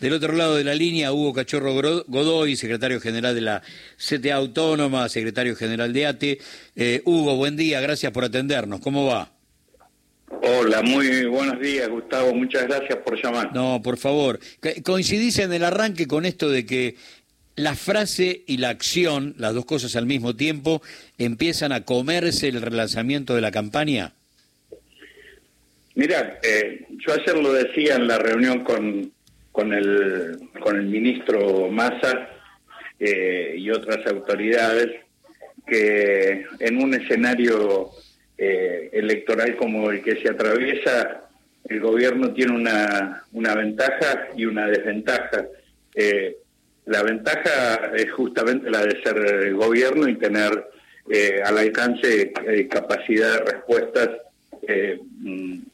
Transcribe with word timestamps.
Del 0.00 0.14
otro 0.14 0.32
lado 0.32 0.56
de 0.56 0.64
la 0.64 0.74
línea, 0.74 1.12
Hugo 1.12 1.34
Cachorro 1.34 1.74
Godoy, 2.06 2.56
secretario 2.56 3.00
general 3.00 3.34
de 3.34 3.42
la 3.42 3.62
CTA 3.98 4.36
Autónoma, 4.36 5.06
secretario 5.10 5.54
general 5.54 5.92
de 5.92 6.06
ATE. 6.06 6.38
Eh, 6.74 7.02
Hugo, 7.04 7.36
buen 7.36 7.54
día, 7.54 7.82
gracias 7.82 8.10
por 8.10 8.24
atendernos. 8.24 8.80
¿Cómo 8.80 9.04
va? 9.04 9.30
Hola, 10.42 10.80
muy 10.80 11.26
buenos 11.26 11.60
días, 11.60 11.86
Gustavo. 11.90 12.34
Muchas 12.34 12.66
gracias 12.66 12.98
por 13.04 13.22
llamar. 13.22 13.54
No, 13.54 13.82
por 13.82 13.98
favor. 13.98 14.40
Coincidís 14.82 15.38
en 15.38 15.52
el 15.52 15.64
arranque 15.64 16.06
con 16.06 16.24
esto 16.24 16.48
de 16.48 16.64
que 16.64 16.96
la 17.56 17.74
frase 17.74 18.42
y 18.46 18.56
la 18.56 18.70
acción, 18.70 19.34
las 19.36 19.52
dos 19.52 19.66
cosas 19.66 19.96
al 19.96 20.06
mismo 20.06 20.34
tiempo, 20.34 20.80
empiezan 21.18 21.72
a 21.72 21.84
comerse 21.84 22.48
el 22.48 22.62
relanzamiento 22.62 23.34
de 23.34 23.42
la 23.42 23.50
campaña. 23.50 24.14
Mira, 25.94 26.40
eh, 26.42 26.86
yo 27.06 27.12
ayer 27.12 27.36
lo 27.36 27.52
decía 27.52 27.96
en 27.96 28.06
la 28.06 28.16
reunión 28.16 28.64
con, 28.64 29.12
con, 29.52 29.72
el, 29.72 30.48
con 30.60 30.76
el 30.76 30.86
ministro 30.86 31.68
Massa 31.68 32.28
eh, 32.98 33.54
y 33.56 33.70
otras 33.70 34.06
autoridades, 34.06 34.88
que 35.66 36.46
en 36.58 36.82
un 36.82 36.94
escenario 36.94 37.90
eh, 38.36 38.90
electoral 38.92 39.56
como 39.56 39.90
el 39.90 40.02
que 40.02 40.16
se 40.22 40.30
atraviesa, 40.30 41.28
el 41.68 41.80
gobierno 41.80 42.32
tiene 42.32 42.52
una, 42.52 43.24
una 43.32 43.54
ventaja 43.54 44.28
y 44.36 44.46
una 44.46 44.66
desventaja. 44.66 45.46
la 46.86 47.02
ventaja 47.02 47.92
es 47.94 48.10
justamente 48.12 48.70
la 48.70 48.84
de 48.84 49.02
ser 49.02 49.52
gobierno 49.54 50.08
y 50.08 50.16
tener 50.16 50.50
al 51.44 51.58
alcance 51.58 52.32
capacidad 52.68 53.34
de 53.34 53.52
respuestas 53.52 54.08
eh, 54.70 55.00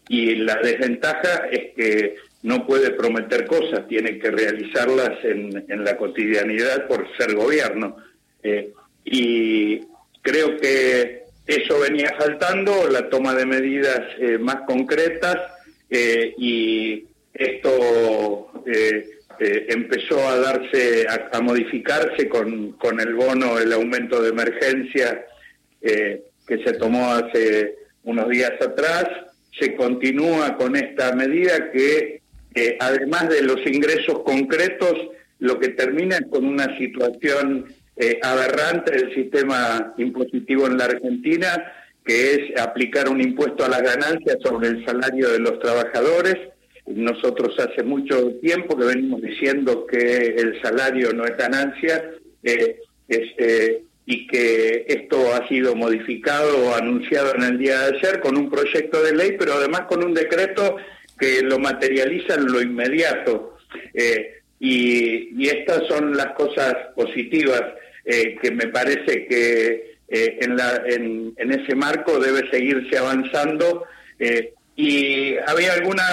y 0.09 0.35
la 0.37 0.57
desventaja 0.57 1.49
es 1.51 1.75
que 1.75 2.15
no 2.43 2.67
puede 2.67 2.91
prometer 2.93 3.45
cosas, 3.47 3.87
tiene 3.89 4.19
que 4.19 4.31
realizarlas 4.31 5.23
en, 5.25 5.85
la 5.85 5.97
cotidianidad 5.97 6.87
por 6.87 7.07
ser 7.17 7.35
gobierno. 7.35 7.97
Eh, 8.43 8.73
y 9.05 9.81
creo 10.23 10.57
que 10.57 11.25
eso 11.47 11.81
venía 11.81 12.15
faltando, 12.19 12.89
la 12.89 13.09
toma 13.11 13.35
de 13.35 13.47
medidas 13.47 14.01
eh, 14.19 14.39
más 14.39 14.63
concretas 14.67 15.37
y 15.89 17.05
esto 17.33 18.51
empezó 19.39 20.29
a 20.29 20.37
darse, 20.37 21.07
a, 21.33 21.41
modificarse 21.41 22.29
con, 22.29 22.73
con, 22.73 22.99
el 23.01 23.15
bono, 23.15 23.59
el 23.59 23.73
aumento 23.73 24.21
de 24.21 24.31
emergencia 24.31 25.25
que 25.81 26.59
se 26.65 26.73
tomó 26.73 27.13
hace 27.13 27.86
unos 28.07 28.29
días 28.31 28.53
atrás, 28.61 29.05
se 29.59 29.77
continúa 29.77 30.57
con 30.57 30.75
esta 30.75 31.13
medida 31.15 31.71
que, 31.71 32.23
además 32.81 33.29
de 33.29 33.43
los 33.43 33.59
ingresos 33.67 34.23
concretos, 34.25 34.95
lo 35.39 35.59
que 35.59 35.69
termina 35.69 36.17
es 36.17 36.27
con 36.31 36.47
una 36.47 36.77
situación 36.79 37.67
eh, 37.97 38.19
aberrante 38.23 38.93
del 38.93 39.15
sistema 39.15 39.95
impositivo 39.99 40.67
en 40.67 40.79
la 40.79 40.85
Argentina, 40.85 41.73
que 42.05 42.35
es 42.35 42.61
aplicar 42.61 43.09
un 43.09 43.21
impuesto 43.21 43.65
a 43.65 43.69
las 43.69 43.83
ganancias 43.83 44.37
sobre 44.43 44.69
el 44.69 44.85
salario 44.85 45.31
de 45.31 45.41
los 45.41 45.59
trabajadores. 45.59 46.37
Nosotros 46.87 47.59
hace 47.59 47.83
mucho 47.83 48.33
tiempo 48.43 48.77
que 48.77 48.87
venimos 48.87 49.21
diciendo 49.21 49.87
que 49.87 50.37
el 50.37 50.61
salario 50.63 51.13
no 51.13 51.25
es 51.25 51.37
ganancia, 51.37 52.11
eh, 52.43 52.81
es, 53.09 53.33
eh, 53.39 53.83
y 54.07 54.29
que 54.29 54.87
esto 54.89 55.35
ha 55.35 55.47
sido 55.49 55.75
modificado 55.75 56.65
o 56.65 56.75
anunciado 56.75 57.35
en 57.35 57.43
el 57.43 57.59
día 57.59 57.81
de 57.81 57.99
ayer 57.99 58.21
con 58.21 58.39
un 58.39 58.49
proyecto 58.49 59.03
de 59.03 59.15
ley, 59.15 59.37
pero 59.37 59.55
además 59.55 59.83
con 59.83 60.05
un 60.05 60.15
decreto 60.15 60.77
que 61.19 61.43
lo 61.43 61.59
materializa 61.59 62.35
en 62.35 62.47
lo 62.47 62.63
inmediato. 62.63 63.59
Eh, 63.93 64.43
y, 64.61 65.49
estas 65.49 65.87
son 65.89 66.17
las 66.17 66.33
cosas 66.33 66.75
positivas 66.95 67.63
eh, 68.05 68.37
que 68.41 68.51
me 68.53 68.69
parece 68.69 69.27
que 69.27 69.97
eh, 70.09 70.39
en, 70.41 71.51
ese 71.51 71.75
marco 71.75 72.19
debe 72.21 72.49
seguirse 72.51 72.97
avanzando 72.97 73.85
y 74.79 75.37
había 75.47 75.73
alguna 75.73 76.05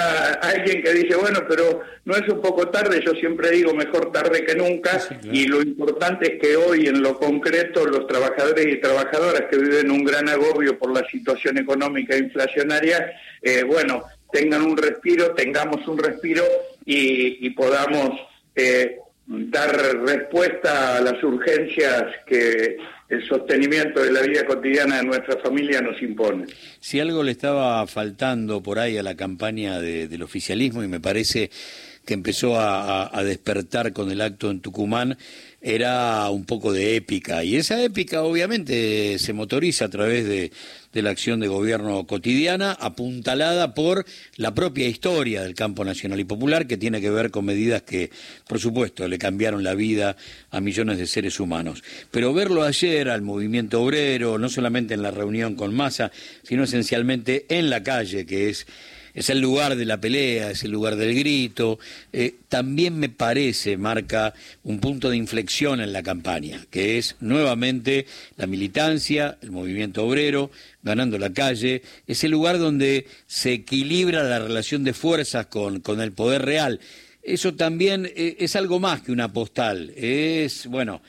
alguien 0.41 0.81
que 0.81 0.93
dice 0.93 1.15
bueno 1.15 1.41
pero 1.49 1.81
no 2.05 2.15
es 2.15 2.27
un 2.29 2.41
poco 2.41 2.69
tarde 2.69 3.03
yo 3.05 3.11
siempre 3.11 3.51
digo 3.51 3.73
mejor 3.73 4.13
tarde 4.13 4.45
que 4.45 4.55
nunca 4.55 5.01
y 5.21 5.45
lo 5.47 5.61
importante 5.61 6.33
es 6.33 6.41
que 6.41 6.55
hoy 6.55 6.87
en 6.87 7.01
lo 7.01 7.19
concreto 7.19 7.85
los 7.85 8.07
trabajadores 8.07 8.65
y 8.65 8.79
trabajadoras 8.79 9.43
que 9.51 9.57
viven 9.57 9.91
un 9.91 10.05
gran 10.05 10.29
agobio 10.29 10.79
por 10.79 10.93
la 10.93 11.05
situación 11.09 11.57
económica 11.57 12.15
e 12.15 12.19
inflacionaria 12.19 13.11
eh, 13.41 13.63
bueno 13.63 14.03
tengan 14.31 14.61
un 14.61 14.77
respiro 14.77 15.33
tengamos 15.33 15.85
un 15.85 15.97
respiro 15.97 16.43
y, 16.85 17.49
podamos 17.51 18.11
eh, 18.55 18.97
dar 19.25 19.75
respuesta 20.05 20.97
a 20.97 21.01
las 21.01 21.23
urgencias 21.23 22.03
que 22.25 22.77
el 23.09 23.27
sostenimiento 23.27 24.01
de 24.01 24.11
la 24.11 24.21
vida 24.21 24.45
cotidiana 24.45 24.97
de 24.97 25.03
nuestra 25.03 25.37
familia 25.37 25.81
nos 25.81 26.01
impone. 26.01 26.45
Si 26.79 26.99
algo 26.99 27.23
le 27.23 27.31
estaba 27.31 27.85
faltando 27.87 28.61
por 28.61 28.79
ahí 28.79 28.97
a 28.97 29.03
la 29.03 29.15
campaña 29.15 29.79
del 29.79 30.21
oficialismo, 30.23 30.83
y 30.83 30.87
me 30.87 30.99
parece 30.99 31.51
que 32.05 32.13
empezó 32.13 32.59
a, 32.59 33.23
despertar 33.23 33.93
con 33.93 34.11
el 34.11 34.21
acto 34.21 34.51
en 34.51 34.59
Tucumán, 34.59 35.17
era 35.61 36.29
un 36.29 36.43
poco 36.43 36.73
de 36.73 36.97
épica. 36.97 37.43
Y 37.43 37.55
esa 37.55 37.81
épica 37.81 38.23
obviamente 38.23 39.17
se 39.19 39.31
motoriza 39.31 39.85
a 39.85 39.89
través 39.89 40.25
de, 40.27 40.51
de 40.91 41.01
la 41.01 41.11
acción 41.11 41.39
de 41.39 41.47
gobierno 41.47 42.05
cotidiana, 42.05 42.73
apuntalada 42.73 43.73
por 43.73 44.05
la 44.35 44.53
propia 44.53 44.87
historia 44.87 45.43
del 45.43 45.55
campo 45.55 45.85
nacional 45.85 46.19
y 46.19 46.25
popular, 46.25 46.67
que 46.67 46.75
tiene 46.75 46.99
que 46.99 47.09
ver 47.09 47.31
con 47.31 47.45
medidas 47.45 47.83
que, 47.83 48.11
por 48.47 48.59
supuesto, 48.59 49.07
le 49.07 49.17
cambiaron 49.17 49.63
la 49.63 49.73
vida 49.73 50.17
a 50.51 50.59
millones 50.59 50.97
de 50.97 51.07
seres 51.07 51.39
humanos. 51.39 51.83
Pero 52.11 52.33
verlo 52.33 52.63
ayer 52.63 53.07
al 53.09 53.21
movimiento 53.21 53.81
obrero, 53.81 54.37
no 54.37 54.49
solamente 54.49 54.93
en 54.93 55.01
la 55.01 55.11
reunión 55.11 55.55
con 55.55 55.73
Massa, 55.73 56.11
sino 56.43 56.65
esencialmente 56.65 57.45
en 57.47 57.69
la 57.69 57.81
calle, 57.83 58.25
que 58.25 58.49
es 58.49 58.67
es 59.13 59.29
el 59.29 59.39
lugar 59.39 59.75
de 59.75 59.85
la 59.85 59.99
pelea, 59.99 60.51
es 60.51 60.63
el 60.63 60.71
lugar 60.71 60.95
del 60.95 61.13
grito. 61.15 61.79
Eh, 62.11 62.35
también 62.49 62.97
me 62.97 63.09
parece, 63.09 63.77
marca 63.77 64.33
un 64.63 64.79
punto 64.79 65.09
de 65.09 65.17
inflexión 65.17 65.81
en 65.81 65.93
la 65.93 66.03
campaña, 66.03 66.65
que 66.69 66.97
es 66.97 67.15
nuevamente 67.19 68.05
la 68.37 68.47
militancia, 68.47 69.37
el 69.41 69.51
movimiento 69.51 70.05
obrero, 70.05 70.51
ganando 70.81 71.17
la 71.17 71.31
calle, 71.31 71.81
es 72.07 72.23
el 72.23 72.31
lugar 72.31 72.57
donde 72.57 73.07
se 73.27 73.53
equilibra 73.53 74.23
la 74.23 74.39
relación 74.39 74.83
de 74.83 74.93
fuerzas 74.93 75.45
con, 75.47 75.79
con 75.79 76.01
el 76.01 76.11
poder 76.11 76.43
real. 76.43 76.79
Eso 77.21 77.53
también 77.53 78.05
eh, 78.05 78.35
es 78.39 78.55
algo 78.55 78.79
más 78.79 79.01
que 79.01 79.11
una 79.11 79.31
postal, 79.31 79.93
es, 79.95 80.67
bueno, 80.67 81.01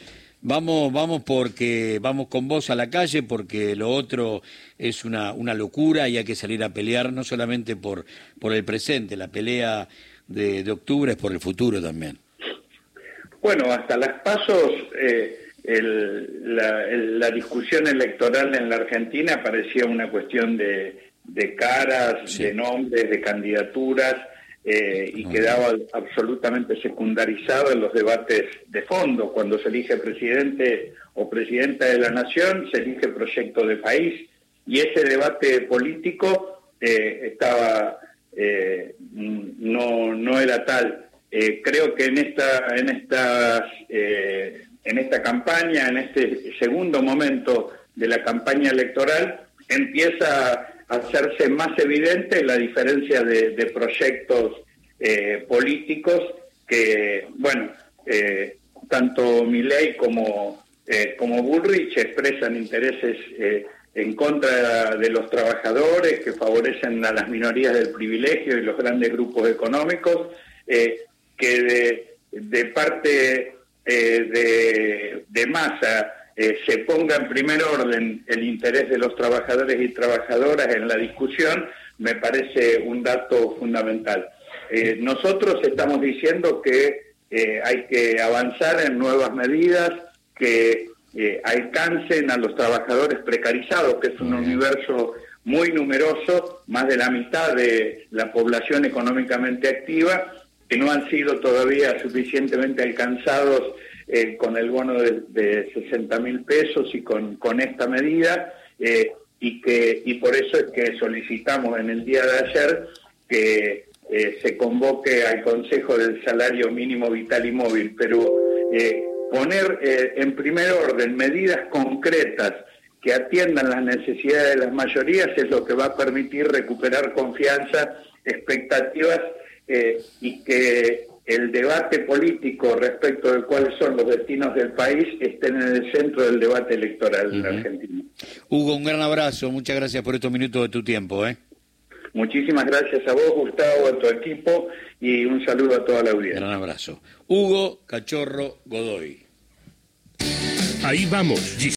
vamos, 0.45 0.93
vamos 0.93 1.23
porque 1.25 1.99
vamos 2.01 2.29
con 2.29 2.47
vos 2.47 2.71
a 2.71 2.77
la 2.77 2.89
calle 2.89 3.25
porque 3.25 3.75
lo 3.75 3.91
otro 3.91 4.43
es 4.79 5.05
una, 5.05 5.33
una 5.33 5.55
locura 5.55 6.09
y 6.09 6.19
hay 6.19 6.25
que 6.25 6.37
salir 6.37 6.63
a 6.63 6.69
pelear 6.69 7.13
no 7.13 7.25
solamente 7.25 7.75
por, 7.75 8.05
por 8.39 8.53
el 8.53 8.65
presente, 8.65 9.17
la 9.17 9.29
pelea 9.29 9.89
de, 10.29 10.63
de 10.63 10.71
octubre 10.71 11.13
es 11.13 11.19
por 11.19 11.33
el 11.33 11.41
futuro 11.41 11.83
también. 11.83 12.19
Bueno, 13.43 13.71
hasta 13.73 13.97
las 13.97 14.21
pasos, 14.23 14.71
eh, 14.99 15.39
la, 15.65 17.31
discusión 17.31 17.87
electoral 17.87 18.55
en 18.55 18.69
la 18.71 18.77
Argentina 18.77 19.43
parecía 19.43 19.87
una 19.87 20.09
cuestión 20.11 20.57
de, 20.57 21.11
de 21.25 21.55
caras, 21.55 22.39
de 22.39 22.55
nombres, 22.55 23.11
de 23.11 23.21
candidaturas 23.21 24.15
eh, 24.67 25.13
y 25.15 25.27
quedaba 25.27 25.77
absolutamente 25.93 26.81
secundarizado 26.81 27.71
en 27.71 27.83
los 27.83 27.93
debates 27.93 28.47
de 28.69 28.81
fondo. 28.81 29.31
Cuando 29.31 29.59
se 29.59 29.69
elige 29.69 29.99
presidente 29.99 30.95
o 31.13 31.29
presidenta 31.29 31.85
de 31.85 31.99
la 31.99 32.09
nación, 32.09 32.71
se 32.73 32.79
elige 32.79 33.09
proyecto 33.09 33.67
de 33.67 33.77
país 33.77 34.27
y 34.67 34.81
ese 34.81 35.05
debate 35.05 35.61
político 35.63 36.63
eh, 36.81 37.33
estaba 37.33 37.99
eh, 38.35 38.95
no 39.13 40.15
no 40.15 40.41
era 40.41 40.65
tal. 40.65 41.09
creo 41.63 41.95
que 41.95 42.07
en 42.07 42.19
esta 42.19 42.67
en 42.75 42.89
estas 42.89 43.65
en 43.91 44.99
esta 44.99 45.23
campaña, 45.23 45.89
en 45.89 45.99
este 45.99 46.59
segundo 46.59 47.03
momento 47.03 47.71
de 47.95 48.09
la 48.09 48.23
campaña 48.25 48.71
electoral, 48.71 49.41
empieza 49.69 50.74
hacerse 50.89 51.49
más 51.49 51.79
evidente 51.79 52.45
la 52.45 52.57
diferencia 52.57 53.23
de, 53.23 53.71
proyectos 53.73 54.63
eh, 54.99 55.45
políticos 55.49 56.23
que, 56.67 57.27
bueno, 57.37 57.71
eh, 58.07 58.59
tanto 58.89 59.45
Milley 59.45 59.97
como, 59.97 60.65
eh, 60.87 61.15
como 61.19 61.43
Bullrich 61.43 61.97
expresan 61.97 62.57
intereses 62.57 63.17
en 63.95 64.15
contra 64.15 64.97
de 64.97 65.09
los 65.09 65.31
trabajadores, 65.31 66.21
que 66.21 66.33
favorecen 66.33 67.05
a 67.05 67.13
las 67.13 67.29
minorías 67.29 67.75
del 67.75 67.91
privilegio 67.91 68.59
y 68.59 68.63
los 68.63 68.77
grandes 68.77 69.13
grupos 69.13 69.49
económicos, 69.49 70.29
que 70.67 71.63
de, 71.63 72.17
de 72.33 72.65
parte 72.67 73.55
de, 73.85 75.25
de 75.29 75.47
masa 75.47 76.13
eh, 76.37 76.59
se 76.67 76.79
ponga 76.79 77.17
en 77.17 77.29
primer 77.29 77.63
orden 77.63 78.25
el 78.27 78.43
interés 78.43 78.91
de 78.91 78.99
los 78.99 79.15
trabajadores 79.15 79.81
y 79.81 79.95
trabajadoras 79.95 80.75
en 80.75 80.89
la 80.89 80.97
discusión, 80.97 81.67
me 81.99 82.17
parece 82.17 82.83
un 82.85 83.05
dato 83.05 83.57
fundamental. 83.57 84.29
Eh, 84.71 84.97
nosotros 85.01 85.61
estamos 85.63 86.01
diciendo 86.01 86.61
que 86.61 87.13
eh, 87.31 87.61
hay 87.65 87.87
que 87.87 88.21
avanzar 88.21 88.81
en 88.85 88.99
nuevas 88.99 89.33
medidas 89.33 89.91
que 90.37 90.89
alcancen 91.45 92.29
a 92.33 92.37
los 92.37 92.57
trabajadores 92.57 93.21
precarizados, 93.21 94.01
que 94.01 94.09
es 94.09 94.21
un 94.21 94.35
universo 94.35 95.15
muy 95.45 95.71
numeroso, 95.71 96.65
más 96.67 96.89
de 96.89 96.97
la 96.97 97.09
mitad 97.09 97.55
de 97.55 98.09
la 98.11 98.33
población 98.33 98.85
económicamente 98.85 99.69
activa, 99.69 100.33
que 100.69 100.77
no 100.77 100.91
han 100.91 101.09
sido 101.11 101.39
todavía 101.39 102.03
suficientemente 102.03 102.83
alcanzados 102.83 103.75
con 104.39 104.57
el 104.57 104.71
bono 104.71 104.95
de, 105.01 105.71
60 105.73 106.19
mil 106.21 106.45
pesos 106.45 106.95
y 106.95 107.03
con, 107.03 107.37
con 107.37 107.61
esta 107.61 107.87
medida, 107.87 108.53
y, 109.41 109.61
que, 109.61 110.03
y 110.05 110.15
por 110.15 110.35
eso 110.35 110.57
es 110.59 110.65
que 110.73 110.97
solicitamos 110.99 111.79
en 111.79 111.91
el 111.91 112.05
día 112.05 112.23
de 112.25 112.39
ayer 112.39 112.89
que 113.29 113.87
eh, 114.11 114.39
se 114.43 114.57
convoque 114.57 115.25
al 115.25 115.43
Consejo 115.43 115.97
del 115.97 116.23
Salario 116.25 116.71
Mínimo 116.71 117.11
Vital 117.11 117.47
y 117.47 117.53
Móvil, 117.53 117.95
pero 117.97 118.39
eh, 118.73 119.03
poner 119.31 119.79
eh, 119.83 120.13
en 120.17 120.37
primer 120.37 120.73
orden 120.73 121.17
medidas 121.17 121.69
concretas 121.71 122.53
que 123.01 123.15
atiendan 123.15 123.71
las 123.71 123.83
necesidades 123.83 124.55
de 124.55 124.67
las 124.67 124.73
mayorías 124.73 125.29
es 125.37 125.51
lo 125.51 125.65
que 125.65 125.75
va 125.75 125.87
a 125.87 125.97
permitir 125.97 126.49
recuperar 126.49 127.13
confianza, 127.13 127.97
expectativas 128.25 129.21
y 130.21 130.45
que 130.45 131.07
el 131.27 131.51
debate 131.53 132.01
político 132.01 132.77
respecto 132.77 133.33
de 133.33 133.45
cuáles 133.45 133.79
son 133.79 133.97
los 133.97 134.07
destinos 134.07 134.55
del 134.55 134.73
país 134.73 135.07
estén 135.21 135.57
en 135.57 135.77
el 135.77 135.93
centro 135.93 136.23
del 136.23 136.39
debate 136.39 136.75
electoral 136.75 137.35
en 137.35 137.47
Argentina. 137.47 138.03
Hugo, 138.49 138.77
un 138.77 138.85
gran 138.85 139.01
abrazo, 139.01 139.51
muchas 139.51 139.77
gracias 139.77 140.03
por 140.03 140.15
estos 140.15 140.31
minutos 140.31 140.63
de 140.63 140.69
tu 140.69 140.85
tiempo. 140.85 141.27
¿eh? 141.27 141.37
Muchísimas 142.13 142.65
gracias 142.67 143.09
a 143.09 143.13
vos, 143.13 143.33
Gustavo, 143.35 143.89
a 143.89 143.99
tu 143.99 144.07
equipo 144.07 144.69
y 145.01 145.25
un 145.25 145.45
saludo 145.45 145.77
a 145.77 145.85
toda 145.85 146.03
la 146.03 146.11
audiencia. 146.11 146.47
Un 146.47 146.53
abrazo. 146.53 147.01
Hugo 147.27 147.81
Cachorro 147.87 148.59
Godoy. 148.67 149.25
Ahí 150.85 151.07
vamos, 151.07 151.57